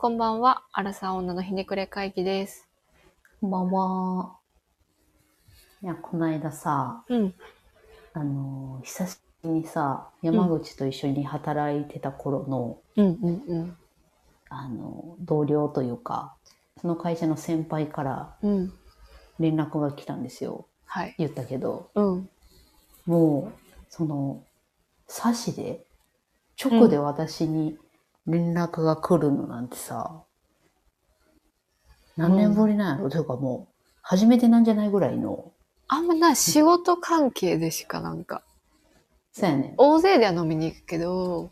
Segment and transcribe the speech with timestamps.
[0.00, 0.62] こんばんは。
[0.72, 2.66] アラサー女のひねくれ会議です。
[3.42, 4.38] こんばんは。
[5.82, 7.34] いや、この間さ、うん。
[8.14, 13.76] あの、久しぶりにさ、山口と一緒に働いてた頃の、うんうんうん。
[14.48, 16.34] あの、同僚というか、
[16.80, 18.72] その会社の先輩からうん。
[19.38, 20.66] 連絡が来たんですよ。
[20.86, 21.14] はい。
[21.18, 22.30] 言ったけど、うん。
[23.04, 24.42] もう、その、
[25.08, 25.84] 差しで、
[26.58, 27.76] 直で私に
[28.30, 30.24] 連絡が来るのなんてさ、
[32.16, 35.52] 何年ぶりなんやろ、というかもう、初めてなんじゃないぐらいの、
[35.88, 38.42] あんまな、仕事関係でしかなんか、
[39.32, 39.74] そうやねん。
[39.76, 41.50] 大勢では飲みに行くけど、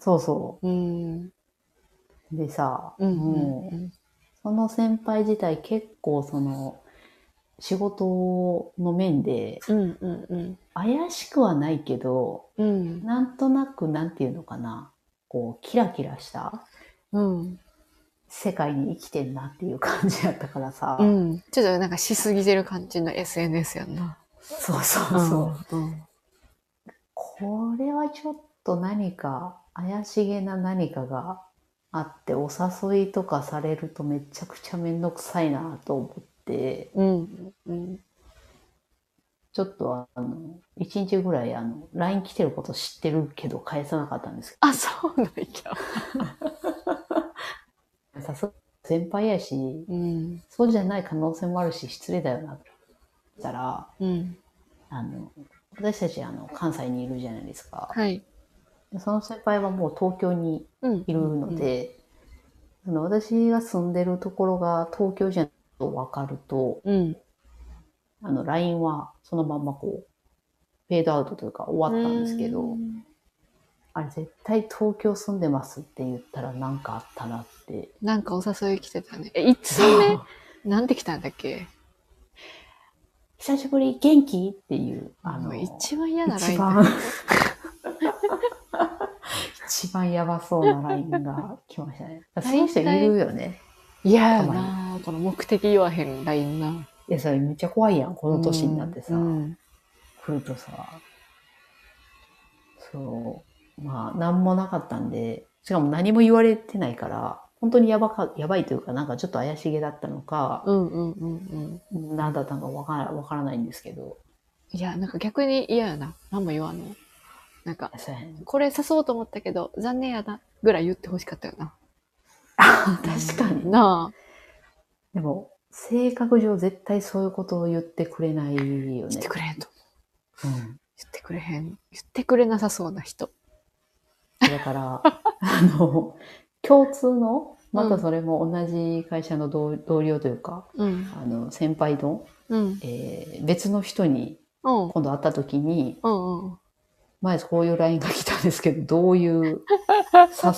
[0.00, 0.68] そうそう。
[0.68, 1.30] うん。
[2.32, 3.90] でさ、うんうんもう、
[4.42, 6.80] その先輩自体結構その、
[7.58, 10.58] 仕事の面で、うんうんうん。
[10.74, 13.02] 怪しくはないけど、うん。
[13.04, 14.92] なんとなく、なんていうのかな、
[15.36, 16.66] こう、キラキラした
[17.12, 17.60] うん。
[18.26, 21.42] 世界に生きてんなっていう感じやったからさ、うん。
[21.50, 24.16] ちょっとなんかしすぎてる感じの SNS やんな。
[24.40, 25.76] そうそうそう。
[25.76, 26.02] うん。
[27.12, 31.42] これはちょっと何か、怪しげな何かが
[31.92, 37.52] あって、お誘いとかされるとめちゃくちゃめんどくさいなと思って、うん。
[37.66, 38.00] うん。
[39.56, 45.32] ちょっとあの、一日ぐらいあの、LINE 来てること知ってるけど返さなかったんですけあ、そうなんや。
[48.14, 48.52] ど、 さすが
[48.84, 49.56] 先輩やし、
[49.88, 50.42] うん。
[50.50, 52.70] そうじゃない可能性もあるし、失礼だよな、って
[53.38, 54.36] 言ったら、うん。
[54.90, 55.32] あの、
[55.74, 57.88] 私たちあの、関西にいるじゃないですか。
[57.90, 58.22] はい。
[58.92, 61.04] でその先輩はもう東京にうん。
[61.06, 61.96] いるので、
[62.86, 67.16] あの私が住んでるところが東京じゃないと分かると、うん。
[68.26, 70.06] あの、LINE はそのまんまこう、
[70.88, 73.04] フェードアウトというか終わったんですけど、うん
[73.98, 77.88] あれ絶対東京住んでますって言ったらなんかあったなって。
[78.02, 79.30] なんかお誘い来てたね。
[79.32, 80.18] え、いつ目
[80.70, 81.66] なんで来たんだっけ？
[83.38, 84.54] 久しぶり元気？
[84.54, 86.84] っていう、あの、一番嫌なライン一番、
[89.66, 92.20] 一番やばそうな LINE が来ましたね。
[92.42, 93.58] そういう人いるよね。
[94.04, 96.86] 嫌やたまなこの目的言わへんラインな。
[97.08, 99.14] いや、それめっちゃ怖いやん、この年になってさ。
[99.14, 99.58] うん
[100.26, 101.00] 来るとさ、
[102.90, 103.44] そ
[103.78, 112.16] う、まあ、なんもなかったんで、しかも何も言われてないから、本当にやばか、やばいというか、なんかちょっと怪しげだったのか、うんうんうんうん。
[112.16, 114.18] 何だったのかわからわからないんですけど、
[114.72, 116.16] いや、なんか逆に嫌やな。
[116.32, 116.84] 何も言わんの。
[117.64, 117.92] なんか、
[118.44, 120.40] これ誘おうと思ったけど、残念やな。
[120.62, 121.74] ぐらい言ってほしかったよな。
[122.56, 123.70] 確かに。
[123.70, 124.16] なあ。
[125.14, 129.28] でも、性格上絶対そういうことを言ってくれないよ言っねて。
[129.28, 129.68] くれへんと。
[130.44, 130.52] うん。
[130.52, 131.78] 言ってくれへん。
[131.92, 133.30] 言ってくれなさそうな人。
[134.40, 136.16] だから、 あの、
[136.62, 141.12] 共通の、またそれも同じ会社の同同僚というか、うん。
[141.14, 142.80] あの、先輩の、うん。
[142.82, 144.90] えー別の人にうん。
[144.90, 146.58] 今度会った時に、うんうん。
[147.20, 149.60] 前こういう LINE が来たんですけど、どういう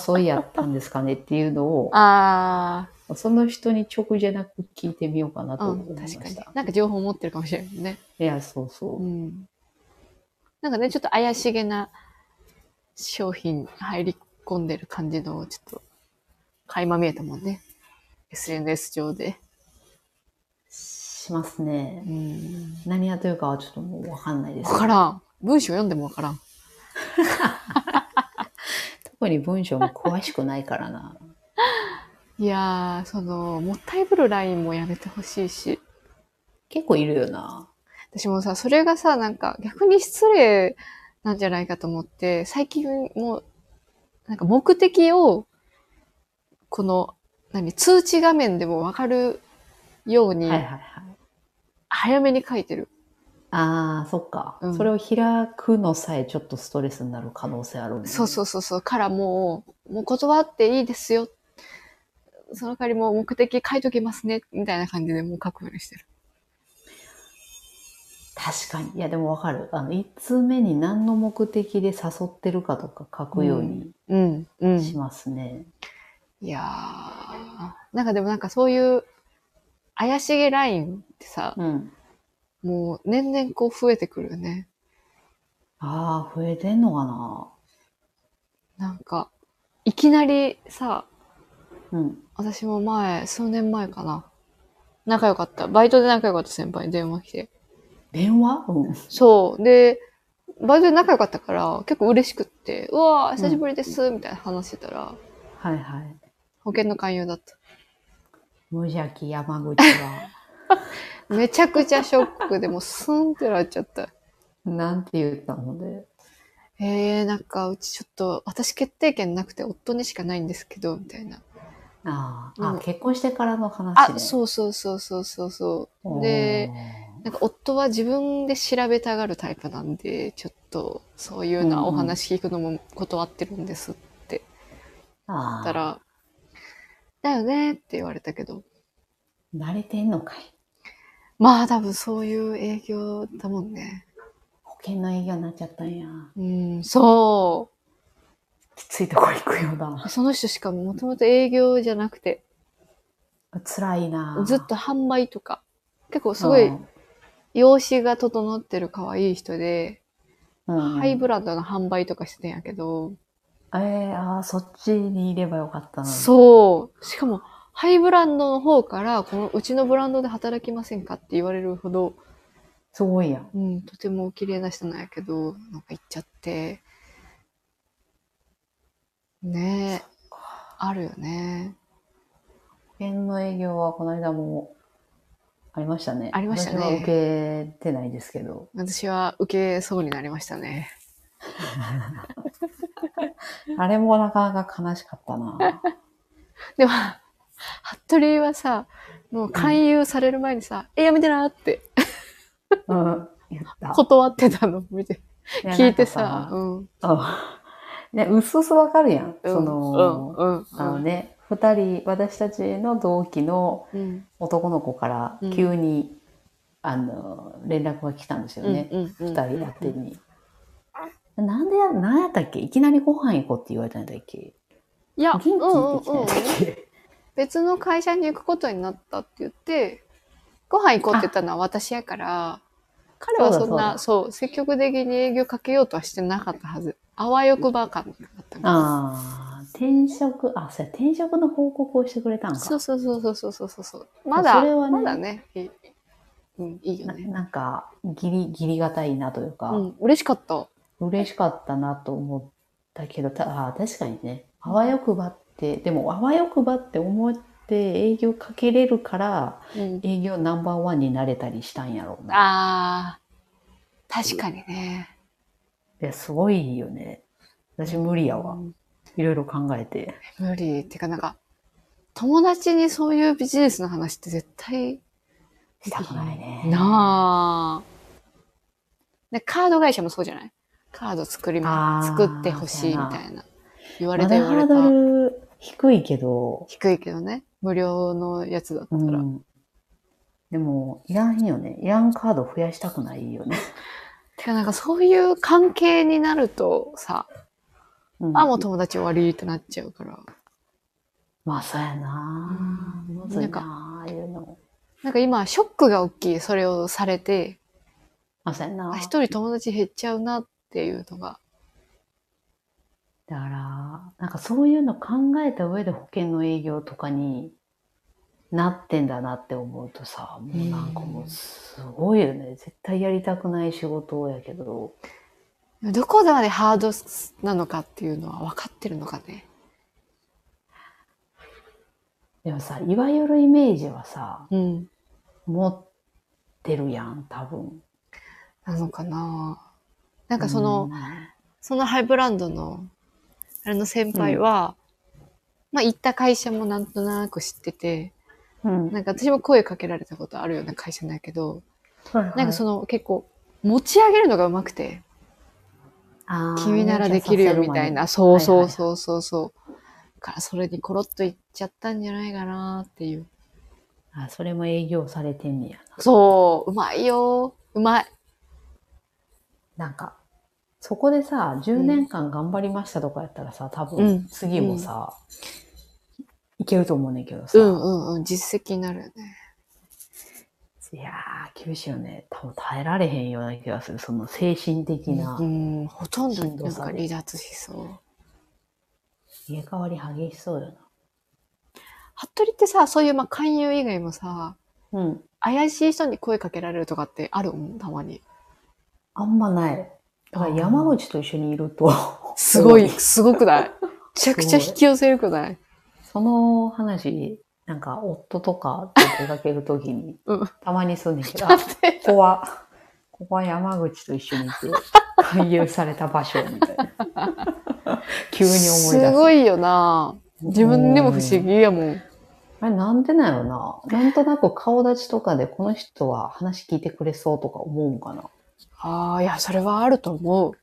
[0.07, 6.23] 誘いやったんですかねっていうのを、あその人に直じゃなく聞いてみようかなあ、とうん、思いました。
[6.23, 6.47] 確かに。
[6.55, 7.97] なんか情報持ってるかもしれないね。
[8.19, 9.05] いや、そうそうう。
[9.05, 9.47] ん。
[10.61, 11.89] なんかね、ちょっと怪しげな
[12.95, 14.15] 商品入り
[14.45, 15.81] 込んでる感じの、ちょっと、
[16.67, 17.61] 垣間見えたもんね。
[18.31, 19.37] SNS 上で。
[20.69, 22.09] しますねう。
[22.09, 22.73] ん。
[22.85, 24.71] 何やというかはちょっともうわかんないです。
[24.71, 25.21] わからん。
[25.41, 26.39] 文章読んでもわからん。
[29.03, 31.17] 特に文章も詳しくないからな。
[32.39, 35.77] いやー、その、もったいぶるラインもやめてほしいし。
[36.69, 37.67] 結構いるよな。
[38.13, 40.77] 私もさ、それがさ、なんか逆に失礼
[41.23, 43.43] なんじゃないかと思って、最近もう、
[44.27, 45.47] なんか目的を、
[46.69, 47.13] この、
[47.51, 49.41] 何、通知画面でもわかる
[50.05, 50.81] ようにはい、はいはい。
[51.89, 52.87] 早めに書いてる。
[53.51, 58.07] ああ、そっか、うんそれを開くのさえちょっとストレスになる可能性ある、ね。
[58.07, 58.81] そうそうそうそう。
[58.81, 61.27] からもう、もう断っていいですよ。
[62.53, 64.41] その代わりもう目的書いときますね。
[64.51, 66.05] みたいな感じでもう書くようにしてる。
[68.35, 68.91] 確かに。
[68.97, 69.67] いや、でもわかる。
[69.73, 71.93] あの、一通目に何の目的で誘
[72.25, 74.47] ってるかとか書くようにうん。
[74.59, 74.81] うん。
[74.81, 75.65] しますね。
[76.41, 77.73] いやー。
[77.91, 79.03] なんかでもなんかそういう
[79.95, 81.91] 怪しげラインってさ、うん。
[82.63, 84.69] もう年々こう増えてくるよね。
[85.79, 87.49] ああ、増えてんのかな
[88.77, 89.29] なんか、
[89.83, 91.05] いきなりさ、
[91.91, 92.17] うん。
[92.39, 94.23] 私も前、数年前かな。
[95.05, 95.67] 仲良かった。
[95.67, 97.49] バイトで仲良かった先輩に電話来て。
[98.13, 98.63] 電話？
[98.69, 98.95] うん。
[98.95, 99.61] そう。
[99.61, 99.99] で、
[100.61, 105.15] バイトで仲良かったから、結構嬉しくって、うわー久しぶりです、みたいな話してたら、
[105.57, 106.17] はいはい。
[106.61, 107.57] 保険の勧誘だった。
[108.71, 110.29] 無邪気山口は。
[111.27, 114.07] めちゃくちゃショックでもうスンってなっちゃった。
[114.63, 115.77] なんて言ったの？
[115.77, 116.05] で。
[116.79, 121.41] えー、なんかうちちょっと私決定権なくて夫にしかないんですけど、みたいな。
[122.03, 124.19] ああ、あうん結婚してからの話あ、ね。
[124.19, 126.21] そうそうそうそうそうそう。
[126.21, 126.69] で、
[127.23, 133.95] なんか夫は自分で調べたがるタイプなんで、ちょっとそういうのはお話聞くのも断ってるんですっ
[134.27, 134.41] て
[135.27, 135.99] ああ、言ったら、
[137.21, 138.63] だよねって言われたけど、
[139.53, 140.53] 慣れてんのかい。
[141.37, 144.05] まあ多分そういう営業だもんね。
[144.63, 146.07] 保険の営業になっちゃったんや。
[146.35, 147.71] うん、そ
[148.79, 150.09] きついとこ行くよなう。。
[150.09, 152.45] その人しかももともと営業じゃなくて、
[153.65, 154.41] 辛いな。
[154.45, 155.61] ずっと販売とか、
[156.11, 156.71] 結構すごい
[157.53, 160.01] 容姿が整ってる可愛い人で、
[160.67, 163.13] うん、ハイブランドの販売とかしてたんやけど、
[163.73, 166.07] えー、ああ、そっちにいればよかったな。
[166.07, 167.05] そう。
[167.05, 167.41] しかも、
[167.73, 172.15] ハイブランドの方から、このうちのブランドで働きませんかって言われるほど、
[172.93, 173.49] すごいやん。
[173.53, 176.81] うん、とてもお綺麗な人なんやけど、なんか行っちゃって、
[179.41, 180.05] ねえ、
[180.77, 181.73] あるよね。
[182.99, 184.75] 保険の営業はこの間も
[185.71, 186.29] ありましたね。
[186.33, 188.67] ありましたね私は受けてないですけど。
[188.73, 190.89] 私は受けそうになりましたね。
[193.77, 195.81] あれもなかなか悲しかったな。
[196.75, 196.91] でも、
[198.07, 198.87] 服部はさ、
[199.31, 201.81] もう勧誘される前にさ、え、やめてなって
[202.87, 203.29] うん。
[203.95, 205.21] 断ってたの見て、
[205.63, 206.89] や聞いてさ、うん。
[208.13, 209.35] ね、うすうすわかるやん。
[209.43, 209.53] うん。
[209.53, 215.51] その、うん、うん、あのね、二人、私たちの同期のうん、男の子からうん。
[215.53, 216.17] 急に、
[216.81, 218.89] あの、連絡が来たんですよね。
[219.19, 220.17] 二人やってに。
[221.35, 222.59] なんでや、なんやったっけ？
[222.59, 224.53] いきなりご飯行こうって言われたんだっけ？
[225.17, 226.27] いや、って来たんやうんっ
[226.59, 226.89] け
[227.35, 230.03] 別の会社に行くことになったって言って、
[230.67, 232.61] ご飯行こうって言ったのは私やから、
[233.19, 236.97] 彼はそんな、そそう積極的に営業かけようとはしてなかったはず。
[237.21, 242.59] あわよくば感だっああ、転職、あ、そうや、転職の報告をしてくれたんか。
[242.59, 244.07] そうそうそうそうそうそうそう。
[244.25, 245.69] まだ、それはねまだね、いい,、
[246.59, 247.25] うん、いいよなね。
[247.25, 250.69] なんか、ギリ、ギリがたいなというか、うん、嬉しかった。
[251.01, 252.43] 嬉しかったなと思っ
[252.93, 257.33] たけど、たあー確かにね、あわよくばって、でもあわよくばって思っ
[257.67, 257.75] て
[258.11, 262.33] 営業かけれるから、うん、営業ナンバーワンになれたりしたんやろうな。
[262.35, 265.18] あー、確かにね。
[266.01, 267.23] いや、すごいよね。
[267.77, 268.53] 私無理やわ。
[268.53, 268.75] うん
[269.17, 270.13] いろいろ考えて。
[270.37, 270.81] 無理。
[270.81, 271.35] ってかなんか、
[272.13, 275.01] 友達にそういうビジネスの話って絶対
[275.81, 276.61] したくないね。
[276.67, 277.83] なあ。
[279.31, 280.51] で、カード会社もそうじゃない？
[280.91, 283.43] カード作りま、作ってほしいみたいな。
[283.99, 284.89] 言われまた言われだハードた。
[284.89, 287.43] ル低いけど、低いけどね。
[287.61, 289.01] 無料のやつだったら。
[289.01, 289.45] うん。
[290.51, 291.77] でも、いらんよね。
[291.81, 293.57] いらんカード増やしたくないよね。
[294.39, 297.27] てかなんかそういう関係になるとさ、
[298.21, 300.17] うんあ、もう友達終わりってなっちゃうから。
[301.43, 302.57] まあ、そうやな
[303.09, 304.57] うんむずいなああいうの。
[305.03, 306.39] なんか今、ショックが大きい。
[306.39, 307.59] それをされて、
[308.45, 311.39] まあ、そうやなあ一人友達減っちゃうなっていうのが。
[313.27, 317.51] だから、なんかそういうの考えた上で保険の営業とかに
[318.51, 322.55] なってんだなって思うとさ、もうなんかもうすごいよね。
[322.55, 324.93] 絶対やりたくない仕事やけど、
[325.81, 326.91] どこまでハード
[327.41, 329.45] なのかっていうのは分かってるのかね。
[332.43, 334.87] でもさ、いわゆるイメージはさ、うん。
[335.45, 335.87] 持っ
[336.63, 337.81] てるやん、多分。
[338.65, 339.71] なのかなな
[340.27, 340.89] なんかその、
[341.61, 342.85] そのハイブランドの、
[343.63, 344.75] あれの先輩は、
[345.71, 348.13] まあ行った会社もなんとなく知ってて、
[348.63, 351.61] うん、なんか私も声かけられたことあるような会社なんやけど、
[352.13, 353.29] なんかその、の結構
[353.63, 355.01] 持ち上げるのがうまくて、
[356.57, 359.71] 君ならできるよみたいな、そうそうそうそうそう。
[360.19, 363.25] だからそれにコロッといっちゃったんじゃないかなっていう。
[364.11, 366.03] あ、それも営業されてんねやな。
[366.03, 367.55] そう、うまいよ。
[367.73, 368.05] うまい。
[369.77, 370.17] なんか、
[370.81, 375.13] そこでさ、10年間頑張りましたとかやったらさ、多う分ん次もさ、
[376.59, 377.57] いけると思うねんけどさ。
[377.57, 379.13] うんうんうん、実績になるよね。
[380.91, 382.25] いやー、厳しいよね。
[382.31, 383.99] 多分耐えられへんような気がする。
[383.99, 387.99] その精神的なうん、ほとんどなんか離脱しそう。
[389.47, 390.73] 入れ替わり激しそうよ
[392.15, 394.55] 服部ってさ、そういうまあ勧誘以外もさ、
[394.91, 394.99] な。
[394.99, 395.21] うん。
[395.39, 398.21] 怪しい人に声かけられるとかってあるもん、たまに。
[399.13, 399.91] あんまない。
[400.31, 401.91] だから山口と一緒にいると、
[402.35, 403.63] すごい、 すごくない？
[403.63, 403.69] め
[404.15, 405.57] ちゃくちゃ引き寄せるくない？
[406.11, 411.53] その話、なんか夫とかと出かけるときにうん、たまにすんねんけど、 こ
[412.05, 412.43] こは、
[413.11, 414.53] ここは山口と一緒にいて、
[415.17, 416.89] 勧誘された場所みたいな。
[418.31, 418.89] 急に思い出す。
[418.91, 422.01] すごいよな自分でも不思議やもん。
[422.61, 423.99] あれなんでなんやろな？
[423.99, 428.23] なんとなく顔立ちとかでこの人は話聞いてくれそうとか思うんかな？
[428.81, 430.53] ああ、いや、それはあると思う。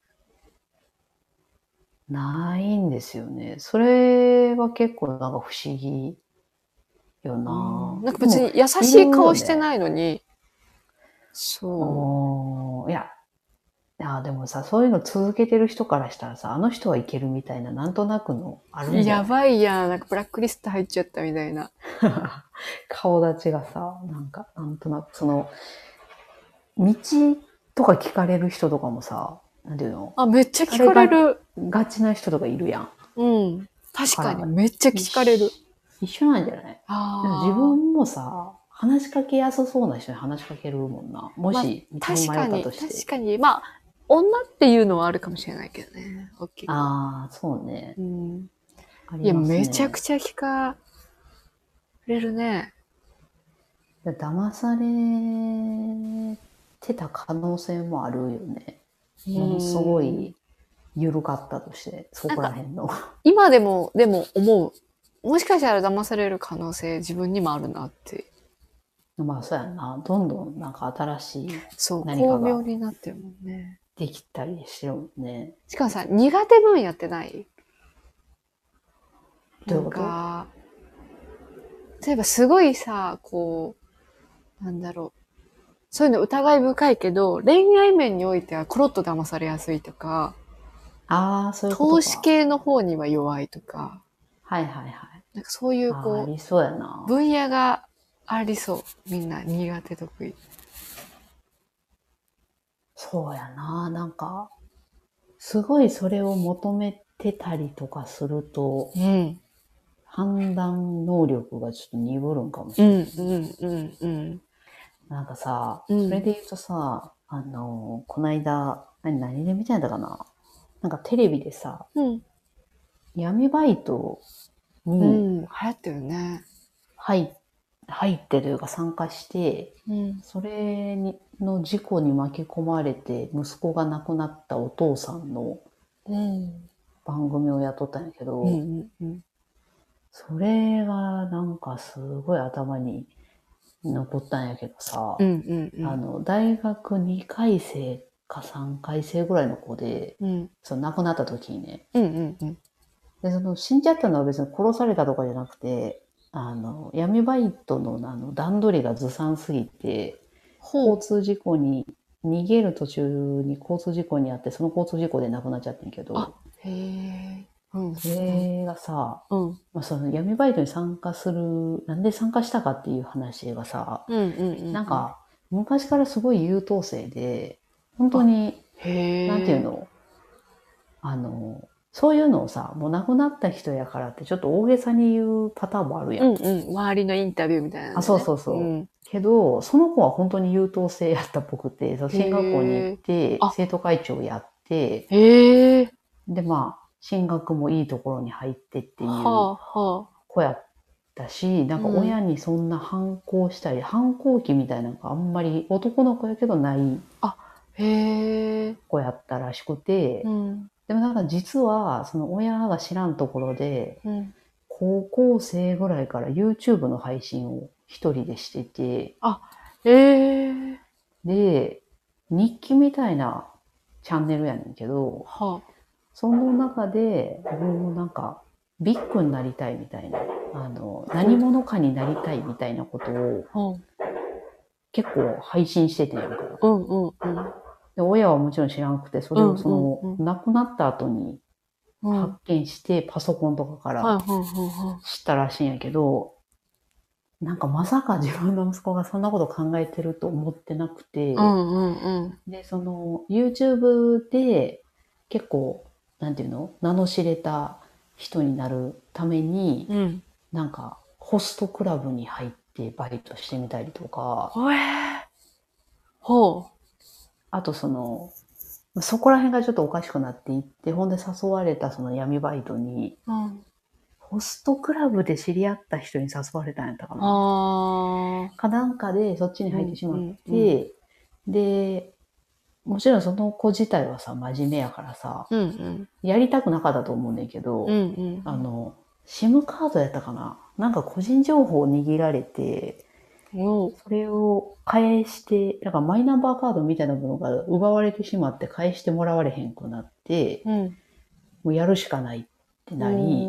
[2.08, 3.56] ないんですよね。
[3.58, 6.16] それは結構なんか不思議
[7.24, 8.00] よな。
[8.02, 10.22] なんか別に優しい顔してないのに、
[11.32, 13.06] そおーいや、
[13.98, 19.00] いや、でもさ、そういうの続けてる人からしたらさ、あの人はいけるみたいな、なんとなくのあるう。
[19.00, 19.88] んじゃやばいやん。
[19.88, 21.70] なんかブラックリスト入っちゃったみたいな。
[22.88, 25.48] 顔立ちがさ、なんか、なんとなく、その、
[26.78, 26.94] 道
[27.74, 30.14] とか聞かれる人とかもさ、なんていうの？
[30.16, 31.40] あ、めっちゃ聞かれる。
[31.58, 32.88] ガチな人とかいるやん。
[33.16, 33.68] うん。
[33.92, 34.42] 確かに。
[34.44, 35.50] あめっちゃ聞かれる。
[36.00, 36.80] 一緒なんじゃない？
[37.46, 41.32] 自分もさ、話しかけやすそうな人に話しかけるもんな。
[41.36, 42.94] もし、道に迷確かに、ったとして。
[42.94, 43.38] 確かに。
[43.38, 43.62] まあ、
[44.08, 46.30] 女っていうのはあるかもしれないけどね。
[46.38, 46.66] 大きい。
[46.68, 47.94] ああ、そうね。
[47.98, 48.50] うん。
[49.20, 50.76] いや、めちゃくちゃ聞か
[52.06, 52.72] れるね。
[54.04, 56.38] 騙され
[56.80, 58.80] てた可能性もあるよね。
[59.26, 60.34] ものすごい
[60.94, 62.88] 緩かったとして、そこら辺の。
[63.24, 64.72] 今でも、でも思う。
[65.26, 68.32] もしかしたら騙される可能性自分にもあるなって。
[69.16, 70.02] まあそうやな。
[70.06, 73.80] どんどんなんか新しいそう、何かが巧妙になってるもんね。
[73.96, 75.54] できたりしてるもんね。
[75.66, 77.46] しかもさ、苦手分野ってない？
[79.66, 80.00] どういうこと？
[82.06, 83.74] 例えばすごいさ、こ
[84.60, 85.15] う、なんだろう。
[85.90, 90.34] そういうの疑い深いけど、恋愛面においてはコロッと騙されやすいとか、
[91.08, 91.96] ああ、そういうことか。
[91.96, 94.02] 投資系の方には弱いとか、
[94.42, 95.24] はいはいはい。
[95.34, 97.04] なんかそういうこう、ありそうやな。
[97.06, 97.86] 分野が
[98.26, 99.10] ありそう。
[99.10, 100.34] みんな苦手得意。
[102.94, 103.90] そうやな。
[103.90, 104.50] なんか、
[105.38, 109.40] すごいそれを求めてたりとかすると、うん。
[110.04, 113.04] 判断能力がちょっと鈍るんかもしうれない。
[113.04, 114.42] ん、うん、うん、うん。
[115.08, 120.26] なんかさ、うんそれで言うとさ、あの、こないだ、何何で見てんだかな？
[120.82, 122.22] なんかテレビでさ、うん。
[123.14, 124.20] 闇バイト
[124.84, 125.40] うん。
[125.40, 126.44] に流行ってるね。
[126.96, 127.32] 入,、
[127.88, 130.20] 入ってというか参加して、うん。
[130.22, 135.58] それにの事故に巻き込まれて息子が亡くなったお父さんの
[136.06, 136.68] うん。
[137.04, 139.20] 番組をやっとったんやけど、うん、うん。
[140.10, 143.06] それがなんかすごい頭に
[143.92, 145.86] 残ったんやけどさ、うん、うん、うん。
[145.86, 152.58] あの、大学2回生か3回生ぐらいの子で、うん、その亡くなった時にね、うん、うん、うん。
[153.22, 156.02] で、その死んじゃったのは別に殺されたとかじゃなくて、
[156.32, 160.20] あの、闇バイトのあの段取りがずさんすぎて、
[160.58, 161.86] ほ交通事故に、
[162.24, 167.46] 逃げる途中に交通事故にあって、その交通事故で亡くなっちゃってんけどあ、へえ。
[167.76, 167.96] うん。
[167.96, 169.50] それがさ、うん。
[169.72, 174.72] まあ、その闇バイトに参加する、なんで参加したかっていう話がさ、うん、うん、うん。
[174.72, 175.18] なん、か、
[175.50, 177.58] 昔からすごい優等生で、
[177.98, 178.62] 本当に。
[179.26, 179.88] なんていうの？
[181.00, 186.26] あの、そういうのをさ、もう亡くなった人やからってちょっと大げさに言うパターンもあるやん。
[186.26, 186.68] うん、うん。
[186.68, 187.94] 周りのインタビューみたいな、ね。
[187.96, 188.88] あそうそうそううん。
[189.08, 195.06] けど、その子は本当に優等生やったっぽくて、その進学校に行ってあ、生徒会長やって。
[196.28, 200.66] で、まあ、進学もいいところに入ってっていうはあ、は子やっ
[201.14, 207.36] たし、なんか親にそんな反抗したり、反抗期みたいなのがあんまり男の子やけどないあ。
[207.74, 208.74] へえ。
[208.88, 210.70] 子やったらしくて、うん。
[210.88, 214.34] でもなんか実は、その親が知らんところで、うん。
[214.68, 219.16] 高校生ぐらいから YouTube の配信を一人でしてて、
[219.84, 220.80] へえ。
[221.24, 221.82] で、
[222.30, 223.46] 日記みたいな
[224.02, 225.62] チャンネルやねんけど、は
[226.18, 228.42] その中で、もうなんか、
[228.80, 230.18] ビッグになりたいみたいな、
[230.54, 233.78] あの、何者かになりたいみたいなことを
[234.92, 236.36] 結構配信しててんやんか。
[236.62, 236.66] あ。
[236.66, 237.12] うん、うん、うん。
[237.96, 241.38] で、親はもちろん知らんくて、それをその、うんうんう亡くなった後に
[242.02, 242.18] うん。
[242.18, 244.18] 発見して、パソコンとかかはい、ら
[245.04, 246.36] 知ったらしいんやけど、
[247.42, 251.46] なんかまさか自分の息子がそんなこと考えてると思ってなくて、いはい。
[251.46, 252.50] うん、うん、うん。
[252.50, 254.82] で、その YouTube で
[255.28, 255.84] 結構、
[256.18, 256.70] なんていうの？
[256.80, 257.78] 名の知れた
[258.16, 260.22] 人になるために、うん。
[260.52, 264.78] なんかホストクラブに入ってバイトしてみたりとか、ほえー。
[266.20, 266.66] ほ
[267.50, 268.32] あとその、
[269.00, 273.32] そこら辺がちょっとおかしくなっていって、ほんで誘われたその闇バイトに、う。
[273.32, 273.64] うん。
[274.18, 278.50] ホストクラブで知り合った人に誘われたんやったかな。
[278.56, 280.94] かなんかでそっちに入ってしまって、
[281.46, 282.15] うんで、
[282.86, 286.08] もちろんその子自体はさ、真面目やからさ、うんうん。
[286.22, 288.42] やりたくなかったと思うねんけど、うんうん。
[288.44, 288.94] あの、
[289.26, 290.58] SIM カードやったかな？
[290.78, 293.04] なんか個人情報を握られて、
[293.52, 300.96] それを返して、なんかマイナンバーカードみたいなものが奪われてしまって返してもらわれへんくなって、うん。
[301.64, 302.44] もうやるしかないっ
[302.84, 303.48] てなり、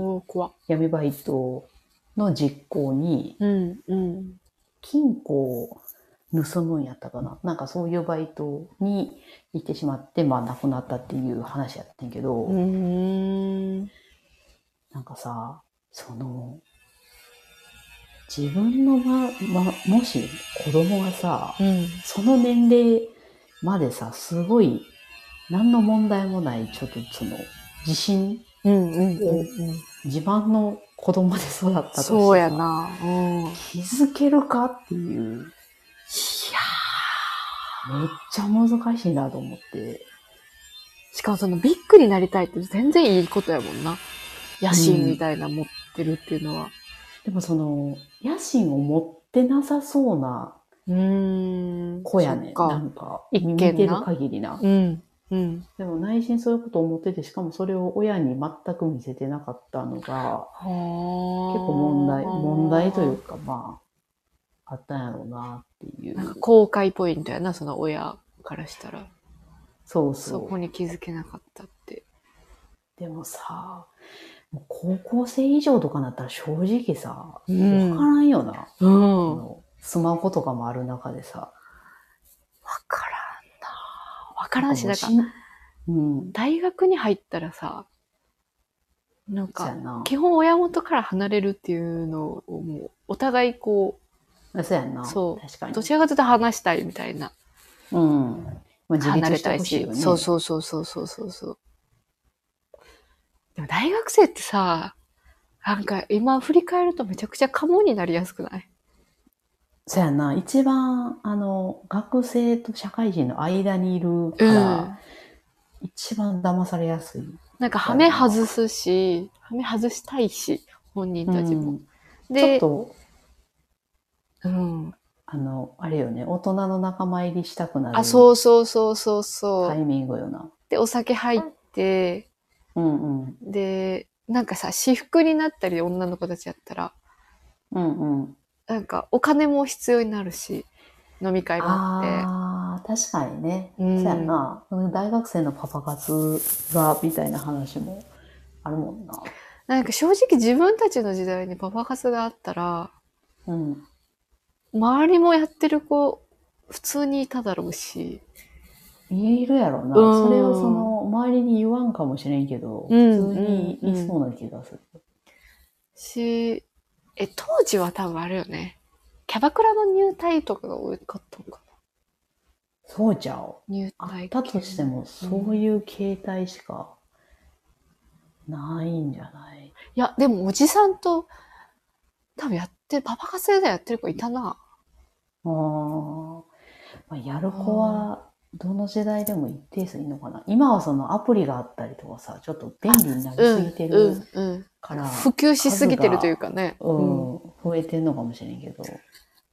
[0.68, 1.68] 闇バイト
[2.16, 4.32] の実行にうんうん。
[4.82, 5.82] 金庫を
[6.34, 9.22] 盗むんやったかななんかそういうバイトに
[9.54, 13.92] 行ってしまって、まあ亡くなったっていう話やってんけど、うーん。
[14.92, 16.60] なんかさ、その、
[18.36, 20.28] 自分のま、ま、もし
[20.66, 21.88] 子供がさ、うん。
[22.04, 23.08] その年齢
[23.62, 24.82] までさ、すごい、
[25.50, 27.38] 何の問題もない、ちょっとその、
[27.86, 29.48] 自信、うんうんうん。
[30.04, 32.50] 自慢の子供で育ったとしてさそうや。
[32.50, 32.90] な。
[33.02, 33.54] うん。
[33.72, 35.46] 気づけるかっていう、
[37.94, 40.06] めっちゃ難しいなと思って。
[41.14, 43.98] しかもそのビッグになりたいって全然いいことやもんな。
[44.62, 45.66] 野心みたいな持っ
[45.96, 46.70] てるっていうのは。
[47.26, 50.56] でもその、野心を持ってなさそうな
[50.88, 52.04] うーん。
[52.04, 52.54] 子やねん。
[52.54, 54.60] なんか、一見てる限りな。
[54.62, 55.04] うん。
[55.30, 55.66] うん。
[55.78, 63.82] でも内心そういうことを思ってて、しかもそれを親に全く見せてなかったのが、結結構問題、問題というか、ま
[64.66, 66.16] あ、あったんやろうなっていう。
[66.16, 69.08] なんか公開ポイントやな、その親からしたら。
[69.86, 70.50] そうそそう。
[70.50, 72.04] こに気づけなかったって。
[72.98, 73.88] でもさ、
[74.52, 78.54] もう高校生以上とかなったら正直さ、わ、うんからんよな。
[78.54, 79.56] あうん。
[79.80, 81.54] スマホとかもある中でさ。
[82.88, 83.14] からん
[83.62, 84.42] な。
[84.42, 85.26] わからんし、なんかもう、
[85.86, 86.32] しんうん。
[86.32, 87.86] 大学に入ったらさ、
[89.28, 89.74] なんか。
[90.06, 94.00] 基本親元から離れるっていうのをもう、お互いこ
[94.64, 95.06] そうやんな。
[95.06, 95.74] そうう、確かに。
[95.74, 97.32] どちらかというと話したいみたいな。
[97.92, 98.44] うん。
[98.90, 99.90] まあ、自離れたていし。
[99.94, 101.58] そうそうそうそうそうそうそう。
[103.56, 104.96] でも大学生ってさ、
[105.66, 108.70] なんか今振り返るとめちゃくちゃカモになりやすくない？
[109.88, 110.34] そうやんな。
[110.34, 115.00] 一番、あの、学生と社会人の間にいるかうんら、。
[115.82, 117.24] 一番騙されやすい。
[117.60, 121.72] なんか、はめ外すし、はめ外したいし、本人たちも。
[121.72, 121.88] うん
[122.28, 122.96] ちょっで、と、
[124.48, 124.94] うん。
[125.26, 129.68] あの、あれよね、大人の仲間入りしたくなるあ、そうそうそうそうそう。
[129.68, 130.50] タイミングよな。
[130.70, 131.42] で、お酒入っ
[131.74, 132.30] て、
[132.76, 133.38] うんうん。
[133.42, 136.94] で、なんかさ、私服になったり、女の子たちやったら、
[137.72, 138.38] うんうん。
[138.68, 140.66] なんか、お金も必要になるし、
[141.22, 142.08] 飲み会もあって。
[142.08, 143.74] ああ、確かにね。
[143.78, 144.64] うんそうやんな。
[144.94, 146.40] 大学生のパパ活
[146.74, 148.04] が、みたいな話も
[148.64, 149.22] あるもんな。
[149.68, 152.92] なんか正直自分たちの時代にパパ活があったら、
[153.48, 153.84] うん。
[154.78, 156.22] 周りもやってる子、
[156.70, 158.22] 普通にいただろうし。
[159.10, 159.98] いるやろな。
[159.98, 164.82] うんそれをその、周りに言わんかもしれんけど、うん普通にいそうな気がする。
[165.96, 166.64] し、
[167.16, 168.80] え、当時は多分あれよね。
[169.26, 171.62] キャバクラの入隊とかが多かったのか
[172.86, 173.72] そうちゃう。
[173.72, 173.78] な。
[173.78, 176.96] 入あ隊ったとしても、そういう形態しか
[178.48, 179.68] ないんじゃない？
[179.68, 181.28] いや、でもおじさんと、
[182.38, 184.58] 多分やってる、パパ活でやってる子いたな。
[185.46, 186.44] あー
[187.10, 190.44] まあ、やる子は、どの時代でも一定数いるのかな？
[190.48, 194.66] 今はそのアプリがあったりとかさ、ちょっと便利になりすぎてうん、るうん、うん。
[194.82, 196.78] から、普及しすぎてるというかね。
[196.80, 196.96] うん、
[197.64, 198.84] 増えてんのかもしれんけど。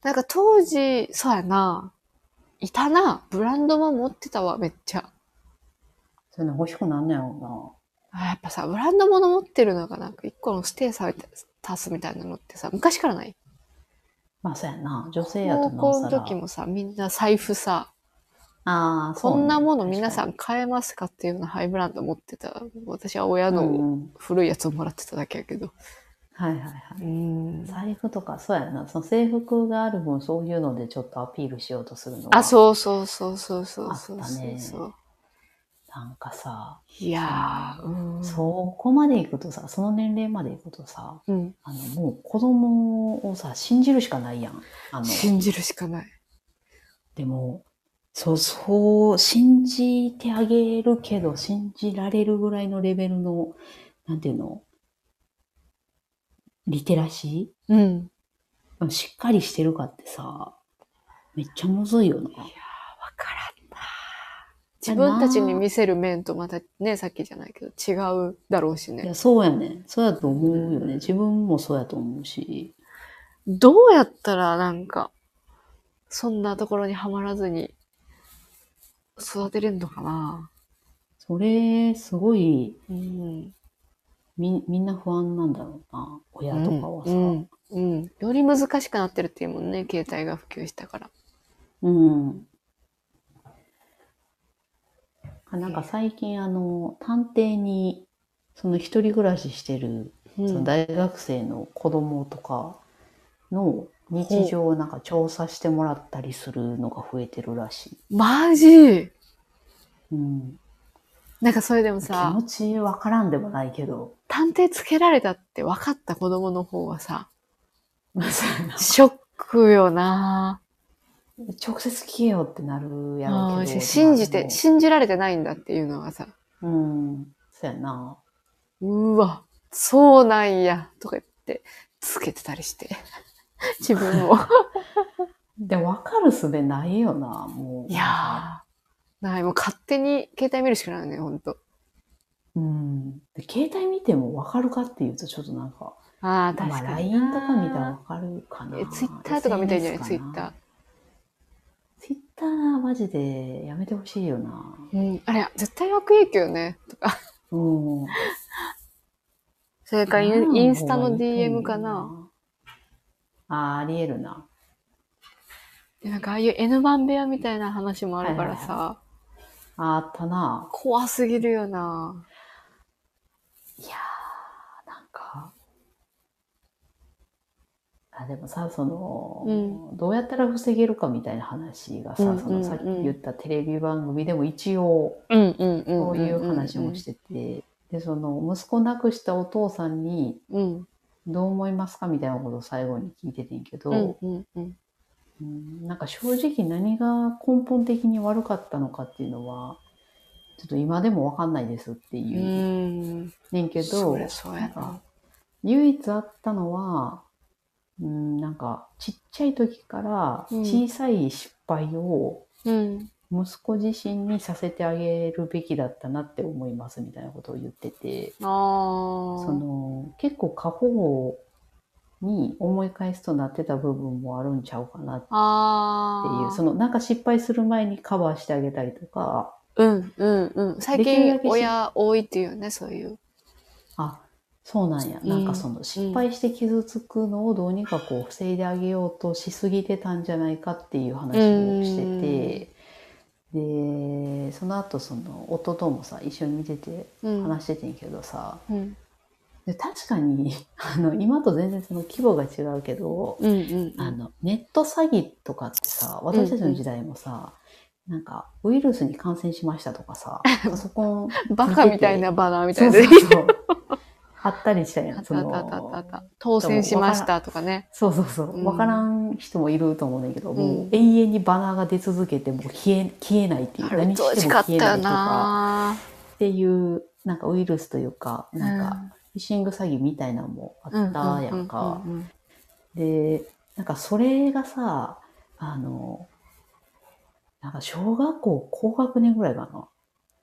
[0.01, 1.91] なんか当時、そうやな。
[2.59, 3.23] いたな。
[3.29, 5.09] ブランドも持ってたわ、めっちゃ。
[6.31, 7.75] そういうの欲しくなんねやろ
[8.11, 11.15] あやっぱさ、ブランド物持ってるのがなんか一個のステー
[11.61, 13.35] タスみたいなのってさ、昔からない？
[14.45, 15.09] まあそうやな。
[15.11, 16.09] 女性やとな高校の。
[16.11, 17.91] 時もさ、みんな財布さ、
[18.63, 22.61] ああ、こんなもの皆さ確ん買えますかっていうようなハイブランド持ってた。
[22.85, 25.71] 私は親のうん古いやつをもらってただけやけど。
[26.33, 27.01] はいはいはい。
[27.01, 27.65] うん。
[27.65, 28.87] 財布とか、そうやな。
[28.87, 32.37] その制服がある分、そういうのでちょっとアピールしようとするのは。
[32.37, 34.93] あ、そうそうそうそうそうそうあったねそう。
[35.95, 38.23] なんかさ、いやー、うん。
[38.23, 41.55] そこまで行くとさ、その年齢まで行くとさ、うん。
[41.63, 44.61] あの、もう子供をさ、信じるしかないやん。
[44.91, 46.05] あの、信じるしかない。
[47.15, 47.63] でも、
[48.11, 53.55] そう、そう、信じてあげるけど、信じられるぐらいのレベルの、
[54.05, 54.63] なんていうの
[56.67, 58.09] リテラシうん。
[58.81, 60.57] ーしっかりしてるかってさ、
[61.35, 62.29] めっちゃむずいよな。
[64.85, 67.95] 自分たちに見せる面とまたね、さっきじゃないけど違
[68.29, 69.03] うだろうしね。
[69.03, 69.83] いや、そうやね。
[69.87, 70.95] そうやと思うよね。
[70.95, 72.75] 自分もそうやと思うし。
[73.47, 75.11] どうやったらなんか、
[76.09, 77.73] そんなところにはまらずに
[79.19, 80.49] 育てれんのかな
[81.17, 83.53] それ、すごい、うん。
[84.37, 86.21] み、みんな不安なんだろうな。
[86.33, 87.11] 親とかはさ。
[87.11, 87.49] うん。
[87.71, 88.11] うん。
[88.19, 91.09] より難しくなってるっていうもんね、携帯が普及したから。
[95.51, 98.05] なんか最近あの、探偵に、
[98.55, 102.75] その一人暮らししてる、うんその大学生の子供とか
[103.53, 107.97] の日常をなんか調査してもらったりするのが増えてるらしい。
[108.13, 109.11] マジ？
[110.11, 110.59] うん。
[111.39, 114.15] なんかそれでも気さ持、ちわからんでもないけど。
[114.27, 117.29] 探偵つけられたって分かった子供の方はさ、
[118.77, 120.61] ショックよな
[121.37, 123.77] 直接聞けよってなるやろあうけど。
[123.77, 126.27] ー信じて、信じられてないんだっていうのがさ、
[126.61, 127.25] うん。
[127.51, 128.17] そうやな。
[128.81, 131.63] うわ、そうなんや、とか言って、
[131.99, 132.89] つけてたりして。
[133.79, 134.37] 自分を。
[135.59, 137.91] で、わかるすべないよな、もう。
[137.91, 141.57] いやー、ない、もう勝手に携帯見るしかないね、ほんと。
[142.55, 143.19] うん。
[143.33, 148.79] で携帯見てもわかるかっていうと、ちょっとなんか、ああ、確まあ、かに LINE とか見たらわかるかな。
[148.79, 150.64] え、ツイッターとか見たいんじゃないツイッター。
[152.35, 154.77] ターはマジでやめてほしいよな。
[154.93, 155.21] うん。
[155.25, 156.77] あれ、絶対悪影響ね。
[156.89, 157.17] とか。
[157.51, 157.57] う
[158.03, 158.05] ん。
[159.85, 162.29] それかイン、インスタの DM かな。。
[163.47, 164.47] あーありえるな。
[166.01, 169.01] でなんかああいう N 番部屋みたいな話もあるからさ、
[169.77, 170.67] あったな。
[170.71, 172.25] 怖すぎるよな。
[173.77, 175.53] いやー、なんか、
[178.17, 190.87] あ、でもさ、その、どうやったら防げるかみたいな話がさ、うんそのさっき言ったテレビ番組でも一応、うんういう話もしてて、で、その、息子亡くしたお父さんに、うん。
[191.27, 194.75] どう思いますかみたいなことを最後に聞いててんけど、うんうんうん。
[195.41, 199.77] うんなんか正直何が根本的に悪かったのかっていうのは、
[200.57, 203.33] ちょっと今でもわかんないですってういう、ん。
[203.51, 204.17] ねんけそど。
[205.63, 207.24] 唯一あったのは、
[208.01, 213.11] うん、なんかちっちゃい時からうん小さい失敗をうん。
[213.31, 218.33] 息子自身にさせてあげるべきだったなって思いますみたいなことを言ってて。
[218.39, 221.37] その結構過保護
[222.21, 226.51] に思い返すとなってた部分もあるんちゃうかなっていう。
[226.55, 230.81] そのなんか失敗する前にカバーしてあげたりとか、うんうんうん。
[230.81, 233.17] 最近親多いっていうね、そういう。
[233.97, 234.21] あ、
[234.65, 235.19] そうなんや。
[235.23, 241.39] うんなんかその失敗して傷つくのをどうにかこう防いであげようとしすぎてたんじゃないかっていう話を
[241.83, 242.75] してて、
[243.53, 247.43] で、その後その弟もさ、一緒に見ててうん。
[247.43, 248.97] 話しててんけどさ、うん。
[249.67, 254.01] で確かに、 あの、今と全然その規模が違うけど、うんうん。
[254.01, 257.53] あの、ネット詐欺とかってさ、私たちの時代もさ、
[258.07, 263.09] なんか、ウイルスに感染しましたとかさ、 パソコンバカみたいなバナーみたそいうな。
[263.09, 263.47] そうそう。
[264.45, 265.25] あったりしたやん。
[265.25, 266.23] そあったあったあった。
[266.37, 267.89] 当選しましたとかね。
[267.91, 268.61] そうそうそうう。
[268.61, 273.87] んわからん人もいると思うねんだけど、もうんう永遠にバナーが出続けて、もう消え、消えないっていう。
[273.87, 275.95] あれ、何しても消えないとか、な
[276.35, 282.01] っていう、なんかウイルスというか、なんか、うんフィッシング詐欺みたいなのもあったやんか。
[282.93, 283.43] で、
[283.75, 285.19] なんかそれがさ、
[285.57, 286.29] あの、
[287.61, 289.89] なんか小学校高学年ぐらいかな。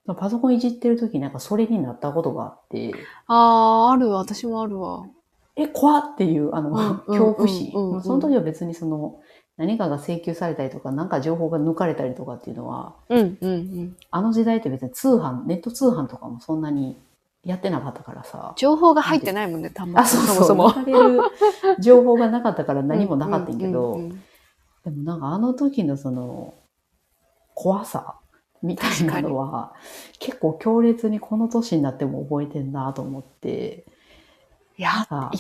[0.07, 2.93] パソコンいじってる時なんかそれになったことがあって、
[3.29, 4.19] ああ、あるわ。
[4.19, 5.07] 私もあるわ。
[5.55, 7.73] え、怖っっていう、あの、恐怖心。
[8.03, 9.21] その時は別にその、
[9.57, 13.97] 何かが請求されたりとか、なんか情報が抜かれたりとかっていうのは、うんうんうん。
[14.11, 16.97] あの時代って別に通販、ネット通販とかもそんなに
[17.45, 18.55] やってなかったからさ。
[18.57, 21.31] 情報が入ってないもんね、たまあ、そうそう、そもそも。
[21.81, 24.01] 情報がなかったから何もなかったんやけど、
[24.85, 26.55] でもなんかあの時のその、
[27.55, 28.17] 怖さ
[28.63, 29.75] みたいなのは、
[30.19, 33.85] 結構強烈にこの年になっても覚えてんなと思って、
[34.79, 35.31] いや、なんか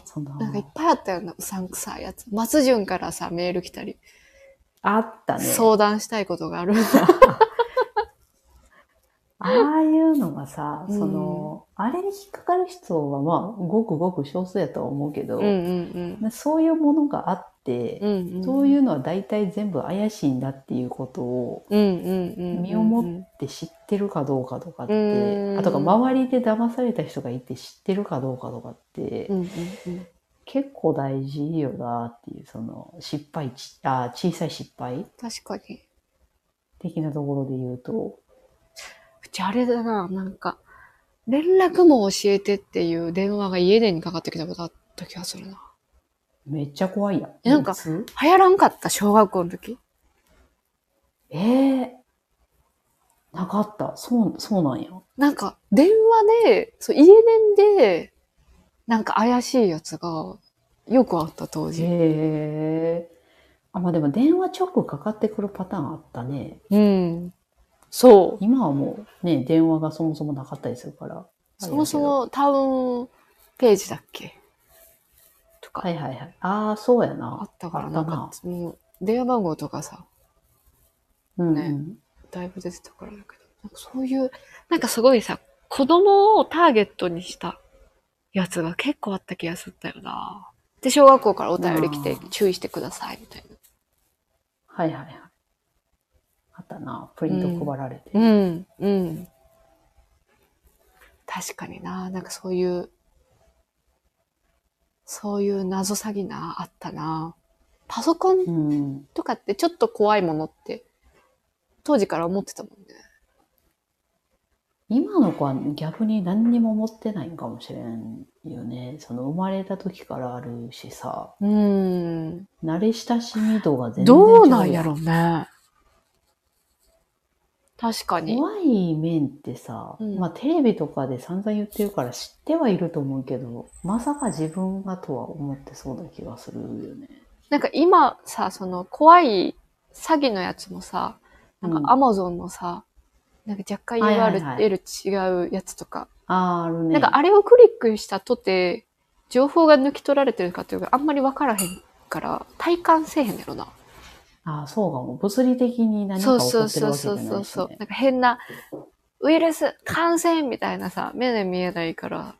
[0.58, 2.26] いっぱいあったよな、うさんくさいやつ。
[2.32, 3.96] 松潤からさ、メール来たり、
[4.82, 5.44] あったね。
[5.44, 6.82] 相談したいことがあるんだ。
[9.44, 18.08] ああいうのがさ、うんその、あれに引っかかる人はまあ、ごくごく少数やとは思うけど、うんうんでそういうものがあって、うん。
[18.08, 22.62] うんうん、そういうのは大体全部怪しいんだっていうことをうんうんうんうん。
[22.62, 30.06] 身をもって知ってるかどうかとかって、うんあとか周りで騙された人がいて知ってるかどうかとかって、うんうんうん。
[30.44, 35.80] 結構大事よなっていう、その失敗ち、あ小さい失敗確かに。
[36.80, 38.18] 的なところで言うと、
[39.24, 40.58] うちあれだな、なんか、
[41.28, 45.60] 連絡も教えてっていう電話が家電にかかってきたことあった気がするな。
[46.46, 47.30] めっちゃ怖いやん。
[47.44, 48.88] えなんか流行らんかった？
[48.88, 49.78] 小学校の時？
[51.30, 51.96] ええ
[53.32, 53.96] なかった。
[53.96, 54.90] そう、そうなんや。
[55.16, 58.12] なんか、電話で、そう、家電で、
[58.86, 60.36] なんか怪しいやつが、
[60.86, 61.82] よくあった当へ時。
[61.86, 63.10] え。
[63.72, 66.60] あ、まあでも電話直かかってくるパターンあったね。
[66.70, 67.32] うん。
[67.88, 68.44] そう。
[68.44, 71.26] 今はもうね、電話がそもそもなかったりするから。
[71.58, 73.08] そもそもタウン
[73.56, 74.38] ページだっけ？
[75.74, 76.36] とか、はいはいはい。
[76.40, 77.50] ああ、そうやあなっ。
[77.58, 80.04] たから、なんか、もう、電話番号とかさ、
[81.38, 81.98] うん、ねうん。
[82.30, 83.26] だいぶ出てたからだけど、
[83.64, 84.30] なんかそういう、
[84.68, 87.58] なんかすごいさ、子供をターゲットにした
[88.32, 90.48] やつが結構あった気がすったよな。
[90.82, 93.56] で、小学校からお便り来て注意してください、みたいな。
[94.66, 95.20] はいはいはい。
[96.54, 97.10] あったな。
[97.16, 98.10] プリント配られて。
[98.12, 99.28] うん、うん。
[101.26, 102.90] 確かにな、なんかそういう、
[105.04, 107.34] そういう謎詐欺な、あったな。
[107.88, 109.04] パソコンうん。
[109.14, 110.84] とかってちょっと怖いものって、
[111.84, 112.76] 当時から思ってたもんね。
[114.88, 118.96] 今の子は逆に何にも持ってないんかもしれんよね。
[118.98, 122.46] その生まれた時からあるしさ、うん。
[122.62, 125.48] 慣れ親しみ度が全然違うどうなんやろうね。
[127.82, 128.36] 確かに。
[128.36, 137.08] 怖い面ってさ、うんまあテレビとかで散々言ってるから知ってはいると思うけど、まさか自分がとは思ってそうな気がするよね。
[137.50, 139.56] なんか今さ、その怖い
[139.92, 141.18] 詐欺のやつもさ、
[141.60, 142.84] なんうんかアマゾンのさ、
[143.46, 146.92] なんか若干はいはいはい URL 違うやつとか、あーあるね。
[146.92, 148.86] なんかあれをクリックしたとて、
[149.28, 153.66] 情報が抜き取られてるかっていうか、あんまりわからへんから、体感せえへんやろな。
[154.44, 155.16] ああ、そうかも。
[155.16, 157.44] 物理的に何かそう起こそうそうってるわけじゃそうないし、ね。
[157.44, 157.68] そう。
[157.68, 158.38] なんか変な、
[159.20, 162.34] ウイルス感染みたいなさ、目で見えないから。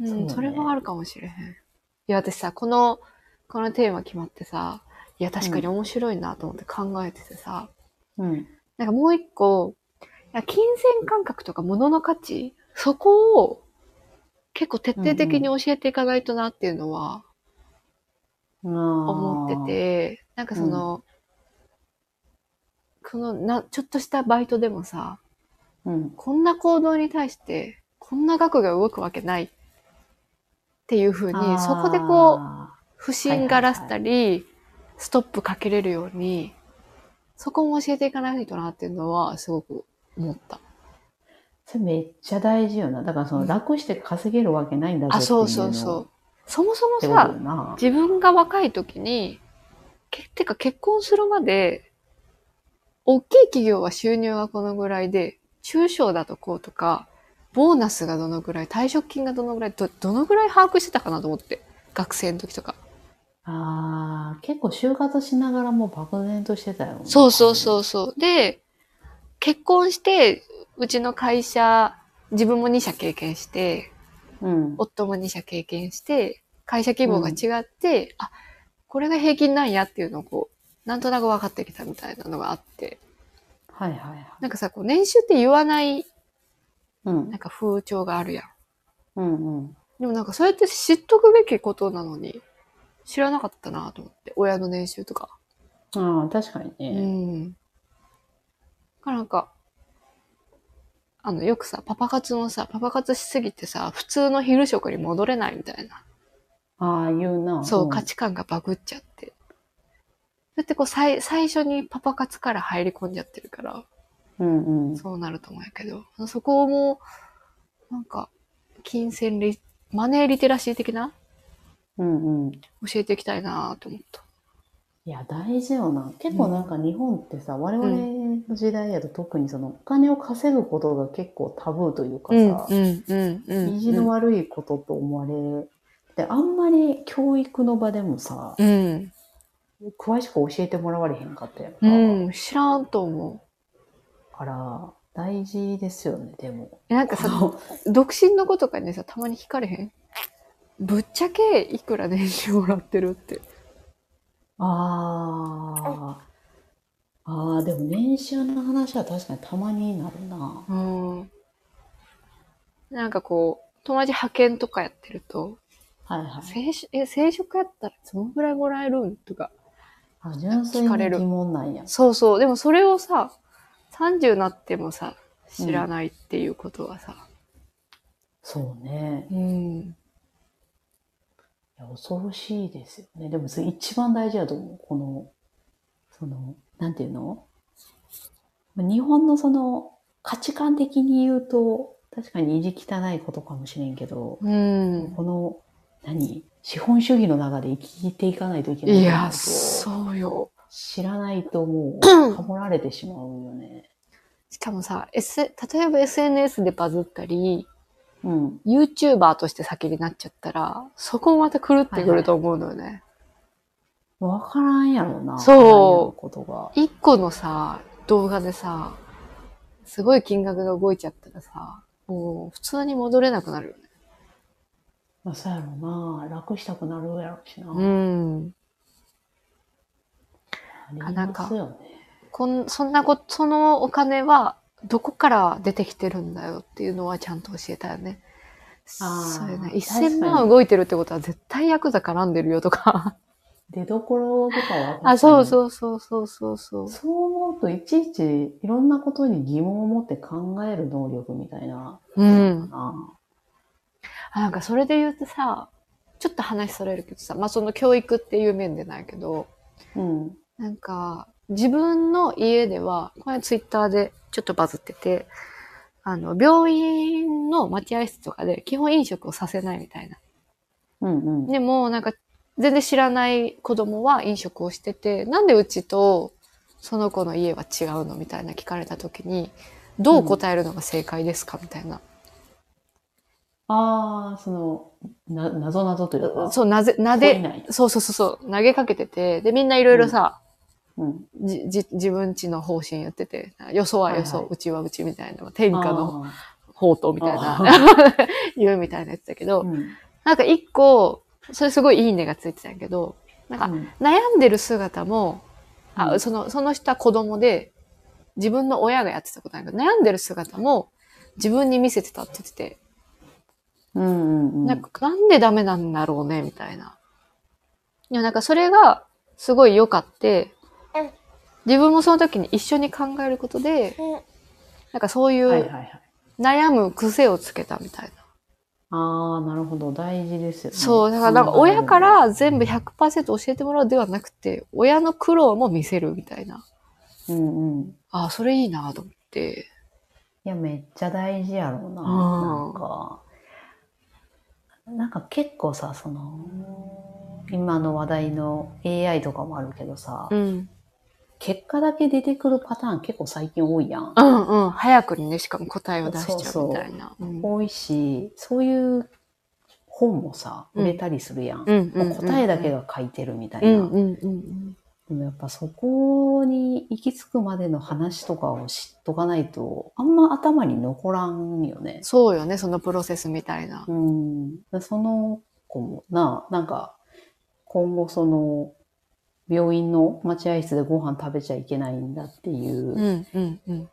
[0.00, 1.32] うん、そうねそれもあるかもしれへん。
[1.32, 1.54] い
[2.08, 2.98] や、私さ、この、
[3.48, 4.82] このテーマ決まってさ、
[5.18, 7.70] いや、確かに面白いなと思って考えててさ、
[8.18, 8.46] うん。
[8.76, 10.06] なんかもう一個、い
[10.36, 13.62] や金銭感覚とか物の価値そこを
[14.52, 17.24] 結構徹底的に教えていかないとなっていうのは
[18.62, 20.16] 思思って。
[20.16, 21.04] て、なんかその、
[23.08, 25.20] このな、ちょっとしたバイトでもさ、
[25.84, 26.10] うん。
[26.10, 29.48] こんな行動に対して、こんな額が動くわけないっ
[30.86, 34.46] ていうふうに、そこでこう、う、不審がらせたり、
[34.96, 36.54] ストップかけれるように、
[37.36, 39.84] そこも教えていかないとなっていうのは、すごく
[40.16, 40.60] 思った。
[41.66, 43.02] それめっちゃ大事よな。
[43.02, 46.08] だからその楽して稼げるわけないんだぞあ、っていうのそうそうそう。
[46.46, 47.76] そもそもさ、な。
[47.80, 49.40] 自分が若い時に、
[50.14, 51.90] け、てか結婚するまで、
[53.04, 57.08] 大きい企業は収入がこのぐらいで、中小だとこうとか、
[57.52, 61.62] ボーナスがどのぐらい、退職金がどのぐらい、ど、どのぐらい把握してたかなと思って。
[61.94, 62.74] 学生の時とか。
[63.44, 67.00] ああ、結構就活しながらもう漠然としてたよね。
[67.04, 68.20] そうそうそうそう。
[68.20, 68.60] で、
[69.38, 70.42] 結婚して、
[70.76, 71.94] うちの会社、
[72.30, 73.92] 自分も2社経験して、
[74.40, 74.48] う。
[74.48, 74.74] うん。
[74.78, 78.30] 夫も2社経験して、会社規模が違って、あ、
[78.94, 80.50] これが平均なんやっていうのをこ
[80.86, 83.00] う、なんとなく分かってきたみたいなのがあって、
[83.72, 84.26] はいはいはい。
[84.40, 86.06] なんかさ、こう年収って言わない、
[87.04, 87.38] うんなん。
[87.40, 88.44] か風潮があるやん。
[89.16, 89.76] うんうん。
[89.98, 92.40] でもなんかそうやって知っとくべきことなのに、
[93.04, 95.28] 知らなかったなと思って、親の年収とか。
[95.96, 96.90] ああ、確かにうね。
[97.46, 97.50] ん。
[97.50, 97.56] だ
[99.00, 99.52] からなんか、
[101.20, 106.04] あの、よくさ、パパ活もさ、パパ活しすぎてさ、普通の昼食に戻れないみたいな。
[106.84, 107.64] ああ、言うな。
[107.64, 109.32] そう、ん価値観がバグっちゃって。
[110.56, 113.84] だってこう、最、最初にパパ活から入り込んじゃってるから、
[114.38, 114.96] うんうん。
[114.96, 117.00] そうなると思うんやけど、そこも、
[117.90, 118.28] なんか、
[118.82, 119.58] 金銭リ、
[119.92, 121.12] マネーリテラシー的な
[121.98, 122.52] うんうん。
[122.52, 122.60] 教
[122.96, 124.22] えていきたいなと思った。
[125.06, 126.12] いや、大事よな。
[126.18, 127.90] 結構なんか日本ってさ、我々
[128.48, 133.76] の時代やと特にそのお金を稼ぐことが結構タブーというかさ、うん、うん、うん。
[133.76, 135.68] 意地の悪いことと思われ、
[136.16, 139.12] で、あんまり教育の場でもさ、うん。
[139.98, 141.78] 詳しく教えてもらわれへんかったやんか。
[141.82, 141.88] う
[142.28, 143.42] ん、知らんと思
[144.32, 146.80] から、大事ですよね、でも。
[146.88, 147.28] なんかさ、
[147.86, 149.92] 独身の子とかにさ、たまに聞かれへん？
[150.80, 153.40] ぶっちゃけいくら年収もらってるって。
[154.58, 156.20] ああ。
[157.26, 160.64] ああ、でも年収の話は確かにたまになるな。
[160.68, 161.30] うん。
[162.90, 165.58] なんかこう、友達派遣とかやってると、
[166.04, 166.42] はいはい。
[166.42, 169.16] 正職、え、正職やったらどのぐらいもらえるん？
[169.16, 169.50] とか。
[170.20, 171.86] あ、純粋聞かれるに疑問なんや。
[171.86, 172.38] そうそう。
[172.38, 173.32] でもそれをさ、
[173.90, 175.16] 30なってもさ、
[175.48, 177.28] 知らないっていうことはさ。
[178.42, 179.26] そうね。
[179.30, 179.78] うん。
[179.80, 179.94] い
[181.78, 183.28] や恐ろしいですよね。
[183.30, 184.78] でもそれ一番大事だと思う。
[184.78, 185.32] この、
[186.10, 187.46] その、なんていうの？
[188.76, 195.12] 日本のその価値観的に言うと、確かに意地汚いことかもしれんけど、うん。
[195.16, 195.56] この、
[196.04, 196.44] 何？
[196.62, 200.50] 資本主義の中で生きていかないといけないいや、とそうよ。
[200.70, 203.90] 知らないともう、かもられてしまうよね。
[204.50, 207.66] しかもさ、S、例えば SNS でバズったり、
[208.22, 208.60] うん。
[208.64, 213.02] YouTuber として先になっちゃったら、そこもまた狂ってくると思うのよね。
[214.20, 215.38] わからんやろな。
[215.38, 216.72] そうことが。
[216.74, 218.94] 一個のさ、動画でさ、
[219.84, 223.83] すごい金額が動いちゃったらさ、もう普通に戻れなくなるよね。
[225.24, 226.28] まあ、そうやろな。
[226.28, 227.70] 楽したくなるやろしな。
[227.70, 228.54] うん。
[230.88, 231.76] ありますよね。
[232.30, 238.20] こん、そんなこと、そのお金はどこから出てきてるんだよっていうのはちゃんと教えたよね。
[238.84, 239.06] そ
[239.46, 239.70] うやね。
[239.70, 243.16] 確か1000に万動いてるってことは絶対ヤクザ絡んでるよとか。
[243.70, 245.00] 出どころとかは。
[245.10, 245.46] あ、そうう。
[245.46, 246.88] そうそうそうそうそう。
[246.88, 251.98] そう思うと、いちいちいろんなことに疑問を持って考える能力みたいな。
[252.14, 252.70] うん。
[254.34, 255.68] なんかそれで言うとさ、
[256.18, 259.46] ちょっと話それるけどさ、まあその教育っていう面でないけど、
[259.94, 260.36] うん。
[260.58, 265.26] なんか自分の家では、これツイッターでちょっとバズってて、
[266.02, 270.18] あの、病院の待合室とかで基本飲食をさせないみたいな。
[271.00, 271.46] うんうん。
[271.46, 272.12] でも、なんか、
[272.58, 276.32] 全然知らない子供は飲食をしてて、なんでうちと
[276.80, 279.50] その子の家は違うのみたいな聞かれた時に、
[279.98, 282.00] どう答えるのが正解ですかみたいな。
[283.66, 284.92] ああ、その、
[285.28, 286.50] な、なぞなぞというか。
[286.50, 287.64] そう、なぜ、なで、ない。
[287.70, 290.40] そうそうそうそう、投げかけてて、で、みんないろいろさ、
[290.96, 291.24] うん。
[291.40, 294.52] じ、じ、自分ちの方針言ってて、よそはよそ、はいはい。
[294.52, 296.32] うちはうちみたいな、天下のあ
[296.74, 298.16] 宝刀みたいなあ、
[298.56, 299.96] 言うみたいなやつだけど、ーうん。
[300.24, 301.22] なんか一個、
[301.52, 303.16] それすごいいいねがついてたんやけど、
[303.48, 303.88] なんかうん。
[304.00, 305.40] 悩んでる姿も、
[305.94, 306.20] あ、うん。
[306.20, 307.72] その、その人は子供で、
[308.36, 310.88] 自分の親がやってたことなんやけど、悩んでる姿も
[311.36, 312.78] 自分に見せてたって言ってて、
[313.94, 314.66] うんうんうん。
[314.66, 316.96] なんか、なんでダメなんだろうね、みたいな。
[318.10, 319.04] いや、なんかそれが
[319.36, 320.52] すごい良かって、
[321.66, 323.96] 自分もその時に一緒に考えることで、
[324.92, 326.02] なんかそういうはいはいはい。
[326.38, 328.10] 悩む癖をつけたみたい
[328.90, 328.96] な。
[328.96, 329.92] ああ、なるほど。
[329.92, 330.76] 大事ですよね。
[330.76, 336.64] そう、だからなんか親から全部100%教えてもらうではなくて、親の苦労も見せるみたいな。
[337.28, 337.96] うんうん。
[338.10, 339.66] ああ、それいいなと思って。
[340.44, 342.02] いや、めっちゃ大事やろうな。
[342.02, 343.23] うんなんか、
[344.86, 350.68] なんか結構さ、その、今の話題の AI とかもあるけどさ、うん。
[351.38, 354.14] 結果だけ出てくるパターン結構最近多いやん。
[354.16, 354.70] うんうん。
[354.70, 357.16] 早くにね、しかも答えを出しちゃうみたいな。
[357.18, 359.10] うん多いし、そういう
[359.86, 361.64] 本もさ、うん売れたりするやん。
[361.66, 361.72] う
[362.04, 363.90] ん答えだけが書いてるみたいな。
[365.08, 372.00] でもやっぱそこに行き着くまでの話とかを知っとかないと、あんま頭に残らんよね。
[372.02, 373.84] そうよね、そのプロセスみたいな。
[373.86, 374.56] うん。
[374.72, 376.96] でその子もな、なんか、
[377.66, 378.72] 今後その、
[379.46, 383.26] 病院の待合室でご飯食べちゃいけないんだっていう。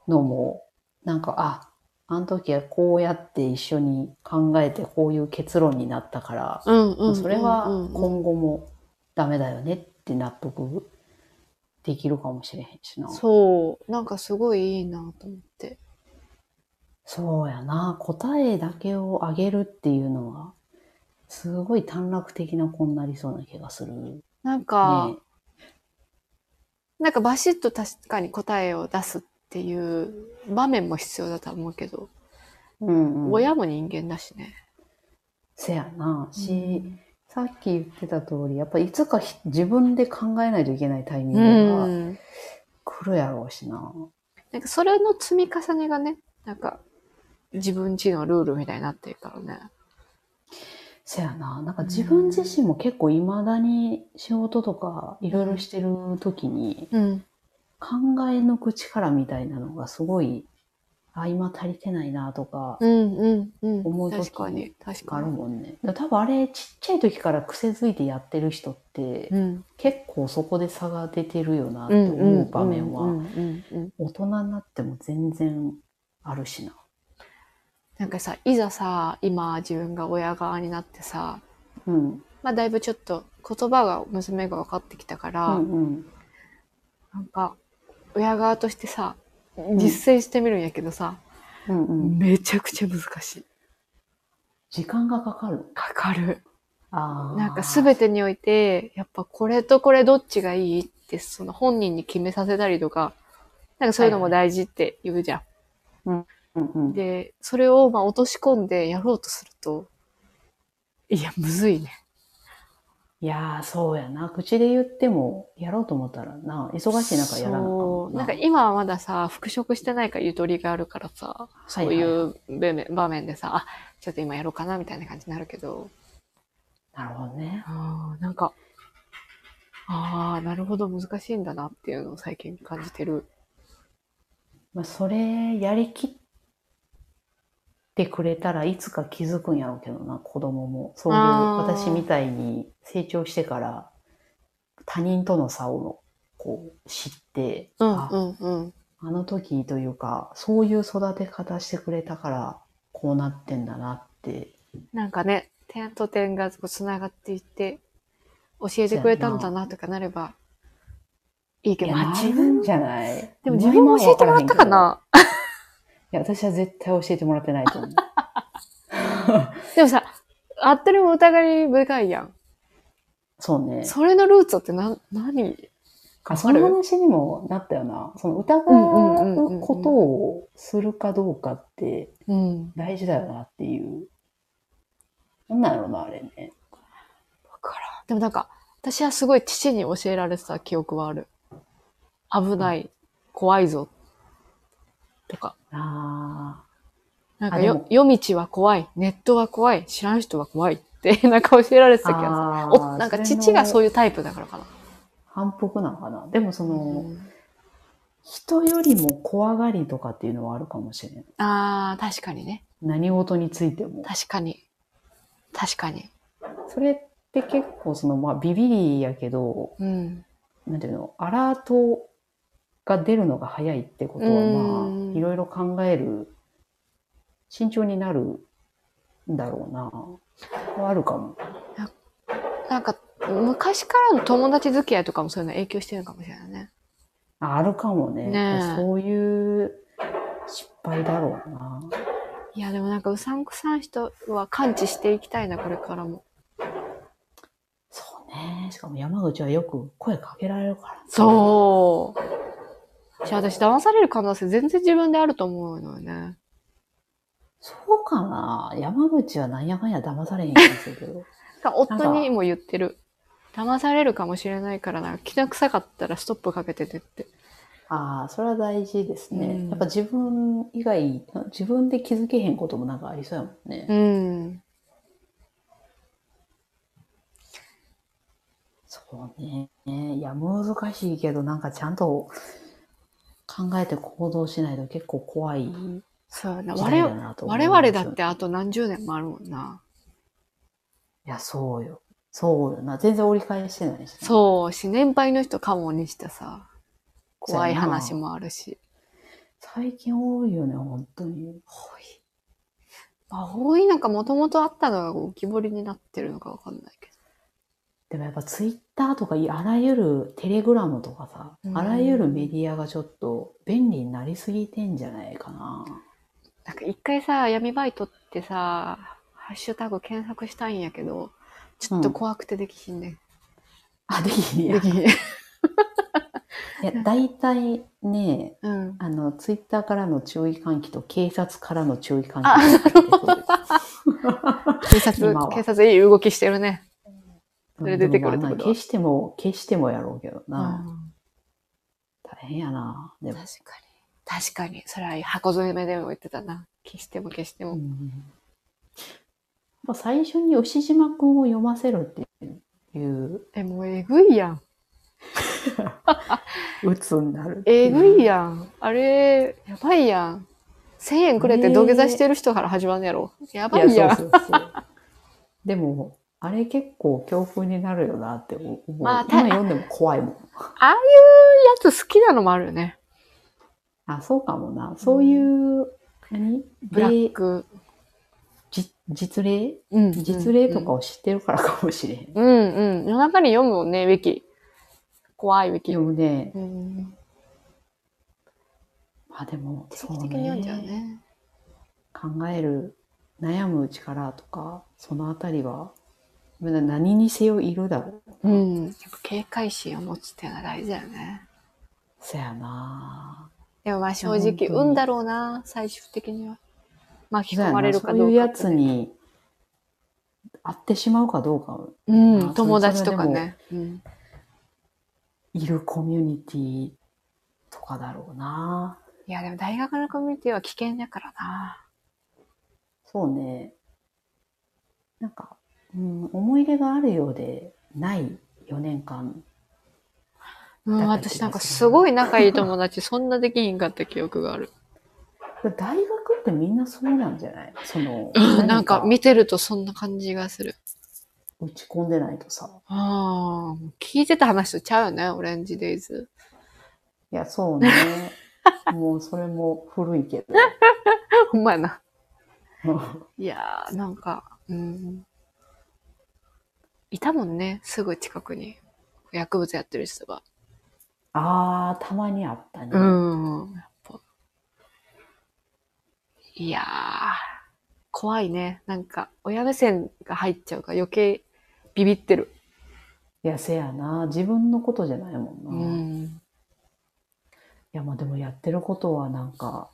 [0.07, 0.63] のも、
[1.03, 1.71] なんか、あ、
[2.07, 6.61] あの時はこうやって一緒に考えてこういう結論になったから。
[6.63, 8.67] それは今後も
[9.15, 10.89] ダメだよねって納得
[11.83, 13.09] できるかもしれへんしな。
[13.09, 13.91] そう。
[13.91, 15.79] なんかすごいいいなと思って。
[17.05, 17.97] そうやな。
[17.99, 20.53] 答えだけをあげるっていうのは、
[21.27, 23.93] すごい短絡的な子になりそうな気がする。
[23.93, 25.17] ねなんか、
[26.99, 30.13] なんかバシッと確かに答えを出すっていう
[30.47, 32.09] 場面も必要だと思うけど、
[32.79, 33.31] うんうん。
[33.31, 34.53] 親も人間だしね。
[35.55, 36.29] せやな。
[36.31, 36.83] し、
[37.33, 42.17] さっき言ってた通り、やっぱいつかひ自分で考えないといけないタイミンうグがん。
[42.83, 43.93] 来るやろうしな。
[44.51, 46.81] なんかそれの積み重ねがね、なんか
[47.53, 49.59] 自分ちのルールみたいになってるからね。
[51.05, 51.61] せやな。
[51.61, 55.87] なんか自分自身も結構未だに仕事とかいろいろしてる
[56.19, 57.23] 時にうん。
[57.79, 57.95] 考
[58.29, 60.45] え抜く力みたいなのがすごい、
[61.13, 63.81] あ、今足りてないなとか、うんうんうん。
[63.85, 64.73] 思う時確かに。
[64.79, 65.37] 確あるかに。
[65.37, 65.77] もんね。
[65.93, 69.65] 多分あれちっちゃい時から癖づいてやってる人って、うん。
[69.77, 73.07] 結構そこで差が出てるよなってうん思う場面は
[73.97, 75.73] 大人になっても全然
[76.23, 76.75] あるしな。
[77.97, 81.41] なんかさ、いざさ、今自分が親側になってさ、
[81.85, 82.23] うん。
[82.41, 86.05] まあだいぶちょっと言葉が娘が分かってきたから、うんうん。
[87.13, 87.55] なんか
[88.15, 89.15] 親側としてさ、
[89.57, 91.15] 実践してみるんやけどさ、
[91.67, 92.17] うんうん。
[92.17, 93.45] めちゃくちゃ難しい。
[94.69, 95.65] 時間がかかる。
[95.73, 96.41] かかる。
[96.91, 97.37] ああ。
[97.37, 103.13] なんかすべてにおいて、やっぱこれとこれどっちがいいって、その本人に決めさせたりとか、
[103.79, 105.41] なんかそういうのも大事って言うじゃん。
[106.05, 106.93] うんうん。
[106.93, 109.87] で、それをまあ落とし込んでやろうとすると、
[111.09, 112.00] いや、むずいね。
[113.23, 114.29] いやー、そうやな。
[114.29, 118.17] 口で言っても、やろうと思ったらな、忙しい中やらなあかんもそう。
[118.17, 123.65] なんか今はまださ、復職してないからゆとりがあるからさ、そういう場面場面でさ、あ、
[123.99, 125.91] ちょっと今やろうかなみたいな感じになるけど、
[126.95, 127.63] なるほどね。
[127.67, 128.53] あーなんか、
[129.87, 133.25] ああ、なるほど難しいんだなっていうのを最近感じてる。
[134.73, 136.09] まあ、それ、やりきっ
[138.05, 140.93] てくれたらいつか気づくんやろうけどな、子供も。
[140.95, 143.91] そういう、私みたいに成長してから、
[144.85, 146.01] 他人との差を、
[146.37, 148.73] こう、知って、うんんうん。
[148.99, 154.53] あの時というか、そういう育て方してくれたから、こうなってんだなって。
[154.93, 157.79] なんかね、点と点がこう繋がっていって、
[158.59, 160.35] 教えてくれたんだなとかなれば
[161.63, 165.19] いいけど、まあ自分、じゃないでも自分も教えてもらったかない
[166.11, 167.91] や、私は絶対教えてもらってないと思う。
[169.75, 170.03] でもさ、
[170.61, 172.33] あったりも疑い深いやん。
[173.39, 173.83] そうね。
[173.83, 175.69] それのルーツってな、何？
[176.23, 178.13] あその話にもなったよな。
[178.17, 182.73] その疑うことをするかどうかってうん。
[182.75, 184.07] 大事だよなっていう。
[185.49, 186.51] なんなんやろな、あれね。
[187.49, 188.07] わからん。
[188.07, 188.49] でもなんか、
[188.81, 191.27] 私はすごい父に教えられてた記憶はある。
[192.31, 192.91] 危ない、
[193.33, 193.89] 怖いぞ。
[195.27, 195.55] とか。
[195.71, 196.63] あ
[197.39, 202.31] なんかよ夜道は怖い、ネットは怖い、知らん人は怖いって、なんか教えられてた気がする。
[202.33, 203.91] あおなんか父がそういう。
[203.91, 204.65] タイプだからかな。
[205.25, 206.27] 反復なのかな。
[206.31, 207.31] でもその、うん
[208.23, 211.25] 人よりも怖がりとかっていうのはあるかもしれん。
[211.37, 212.63] ああ、確かにね。
[212.81, 214.03] 何事についても。
[214.03, 214.63] 確かに。
[215.53, 216.09] 確かに。
[216.67, 216.95] それっ
[217.33, 220.23] て結構その、まあ、ビビリやけど、うん。
[220.67, 222.10] なんていうの、アラート
[222.97, 226.35] が出るのが早いってことは、うんまあ、いろいろ考える、
[227.49, 228.21] 慎重になる
[229.31, 229.91] んだろうな。
[230.83, 231.37] はあるかも。
[232.69, 232.97] なんか、
[233.29, 236.71] 昔からの友達付き合いとかもそういうの影響してるのかもしれないね。
[237.39, 238.27] ああるかもね。
[238.27, 239.71] ねえそういう
[240.47, 241.81] 失敗だろうな。
[242.53, 246.23] いや、でもなんかうさんくさん人は感知していきたいな、これからも。
[247.89, 248.69] そうね。
[248.71, 251.03] しかも山口はよく声かけられるから。
[251.07, 252.40] そう。
[253.25, 256.37] じゃあ私騙される可能性全然自分であると思うのよね。
[257.59, 258.73] そうかな？
[258.77, 261.23] 山口はなんやかんや騙されへん気がするけど。
[261.63, 262.97] 夫にも言ってる。
[263.53, 267.27] 騙されるかもしれないからな、気な臭かったらストップかけててって。
[267.89, 269.47] ああ、それは大事ですね。
[269.47, 273.85] うんやっぱ自分以外、自分で気づけへんこともなんかありそうやもんね。
[273.89, 274.63] うん。
[278.87, 279.01] そ
[279.37, 279.69] うね。
[280.15, 282.29] いや、難しいけど、なんかちゃんと
[283.51, 285.69] 考えて行動しないと結構怖い
[286.29, 286.75] そうやな。
[286.75, 289.81] 時代我々だなと思い我々だってあと何十年もあるもんな。
[291.25, 292.01] いや、そうよ。
[292.31, 292.97] そうよな。
[292.97, 294.25] 全然折り返してないし、う。
[294.25, 296.69] そうし、年配の人かもにしてさ、
[297.39, 298.79] 怖い話もあるし。
[299.59, 301.61] 最近多いよね、本当に。
[301.65, 302.21] 多い。
[303.29, 307.10] まあ、多いなんかもともとあったのが浮き彫りになってるのかわかんないけ
[308.11, 315.85] でもやっぱツイッターとかいあらゆるテレグラムとかさ、うんあらゆるメディアがちょっと便利になりすぎてんじゃないかな。
[315.87, 315.93] ど。
[316.65, 318.99] なんか一回さ、闇バイトってさ、
[319.33, 321.31] ハッシュタグ検索したいんやけど、
[321.79, 323.17] ちょっと怖くてできひんねん。
[324.07, 324.75] あ、できひんや。
[324.75, 325.03] いできひん。
[326.83, 328.95] や、大体ね、うん。
[328.99, 333.11] あの、ツイッターからの注意喚起と警察からの注意喚起あが出てくる。
[334.89, 336.83] 警察警察いい動きしてるね。
[337.81, 338.63] それ出てくるってこと？
[338.63, 340.69] 消しても、消してもやろうけどうな。
[340.77, 341.13] ん。
[342.23, 343.13] 大変やな。
[343.21, 343.91] でも確かに。
[344.25, 344.83] 確かに。
[344.85, 346.65] それは箱詰めでも言ってたな。
[346.85, 347.73] 消しても消しても。
[347.73, 348.11] うん
[349.83, 352.21] まあ最初に吉島くんを読ませるって
[352.93, 354.61] いう、え、もうえぐいやん。
[356.83, 357.63] 鬱になる。
[357.65, 358.71] えぐいやん。
[358.79, 360.47] あれ、やばいやん。
[360.99, 363.31] 1000円くれて土下座してる人から始まるんやろ。
[363.53, 364.09] やばいやん。
[364.09, 364.73] や、そうそうそう。
[365.65, 369.03] でも、あれ結構強風になるよなって思う。
[369.03, 370.29] まあた今読んでも怖いもん。
[370.31, 370.97] ああいう
[371.85, 372.97] やつ好きなのもあるよね。
[374.07, 374.95] あ、そうかもな。
[374.97, 375.85] そういう、
[376.31, 376.63] 何？
[376.89, 377.65] ブラッ例ク。
[378.71, 379.75] じ実例？
[379.91, 382.31] うん実例とかを知ってるからかもしれへん。
[382.33, 383.05] うんうん。
[383.05, 384.43] 夜中に読むもんね、ウィキ。
[385.37, 385.91] 怖いウィキ。
[385.91, 387.13] でもね、うん。
[389.29, 391.21] まあでも、定期的に読んじゃうね。
[392.13, 392.97] 考える、
[393.39, 395.93] 悩む力とか、そのあたりは、
[396.61, 398.49] 何にせよいるだろう。
[398.49, 398.85] うん。
[398.85, 401.41] やっぱ警戒心を持つっていうのは大事だよね。
[402.19, 403.49] そやな
[403.83, 406.59] でもまあ正直、運だろうな、最終的には。
[407.31, 409.11] 巻き込まれるかそういうやどうかってね、つに
[410.63, 413.57] 会ってしまうかどうか、うん、あ友達とかね。
[413.71, 414.03] うん。
[415.53, 416.91] いるコミュニティ
[417.71, 418.99] とかだろうな。
[419.27, 421.77] いや、でも大学のコミュニティは危険だからな。
[423.05, 423.73] そうね。
[425.19, 425.57] なんか、
[425.95, 428.37] うん、思い入れがあるようでない
[428.67, 429.43] 4年間。
[430.85, 434.71] うん、私なんかすごい仲いい友達、そんなできひんかった記憶がある。
[435.77, 436.03] 大学
[436.39, 437.73] ってみんなそうなんじゃない？
[437.83, 440.75] その、うん、なんか何見てるとそんな感じがする。
[441.59, 442.67] 打ち込んでないとさ。
[442.87, 446.27] ああ、聞いてた話とちゃうよね、オレンジデイズ。
[447.31, 447.91] いや、そうね。
[448.91, 450.55] もうそれも古いけど。
[451.51, 452.01] ほんまやな。
[453.37, 455.23] いやー、なんか、うん。
[457.11, 458.75] いたもんね、すぐ近くに。
[459.31, 460.41] 薬物やってる人が。
[461.33, 462.91] あー、たまにあったね。
[462.91, 463.73] うん。
[463.75, 464.21] やっぱ
[466.55, 466.83] いやー、
[468.11, 468.81] 怖いね。
[468.85, 471.43] なんか、親目線が入っちゃうから余計
[471.95, 472.53] ビビってる。
[473.43, 474.25] いや、せやな。
[474.27, 475.71] 自分のことじゃないもんな。
[475.71, 476.41] ういん。
[477.97, 479.91] や、まあでもやってることはなんか、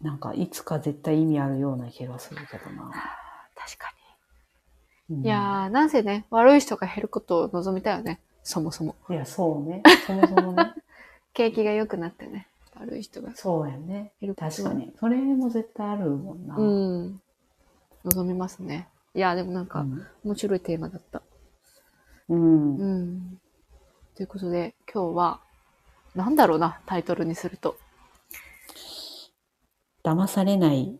[0.00, 2.92] なんかいつか絶対意味あるような気がするけどな。
[3.54, 3.97] 確かうんに。
[5.10, 8.20] いやー、なんせね、悪い人が減ることを望みたいよね。
[8.42, 8.94] そもそも。
[9.08, 9.82] いや、そうね。
[10.06, 10.74] そもそもね。
[11.32, 12.48] 景気が良くなってね。
[12.78, 14.12] 悪い人がそうやね。
[14.20, 14.92] 減る確かに。
[14.98, 16.56] それも絶対あるもんな。
[16.56, 17.20] うん。
[18.04, 18.88] 望みますね。
[19.14, 19.84] いや、でもなんか、
[20.24, 21.22] 面白いテーマだった。
[22.28, 22.76] うん。
[22.76, 22.76] うん。
[22.76, 23.40] うん。
[24.14, 25.40] ということで、今日は、
[26.14, 27.76] なんだろうな、タイトルにすると。
[30.04, 30.98] 騙されない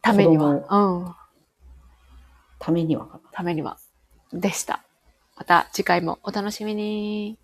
[0.00, 0.50] ために子は。
[0.52, 1.14] うん。
[2.62, 3.20] ためにはかな。
[3.32, 3.76] ためには。
[4.32, 4.84] でした。
[5.36, 7.36] また次回もお楽しみに。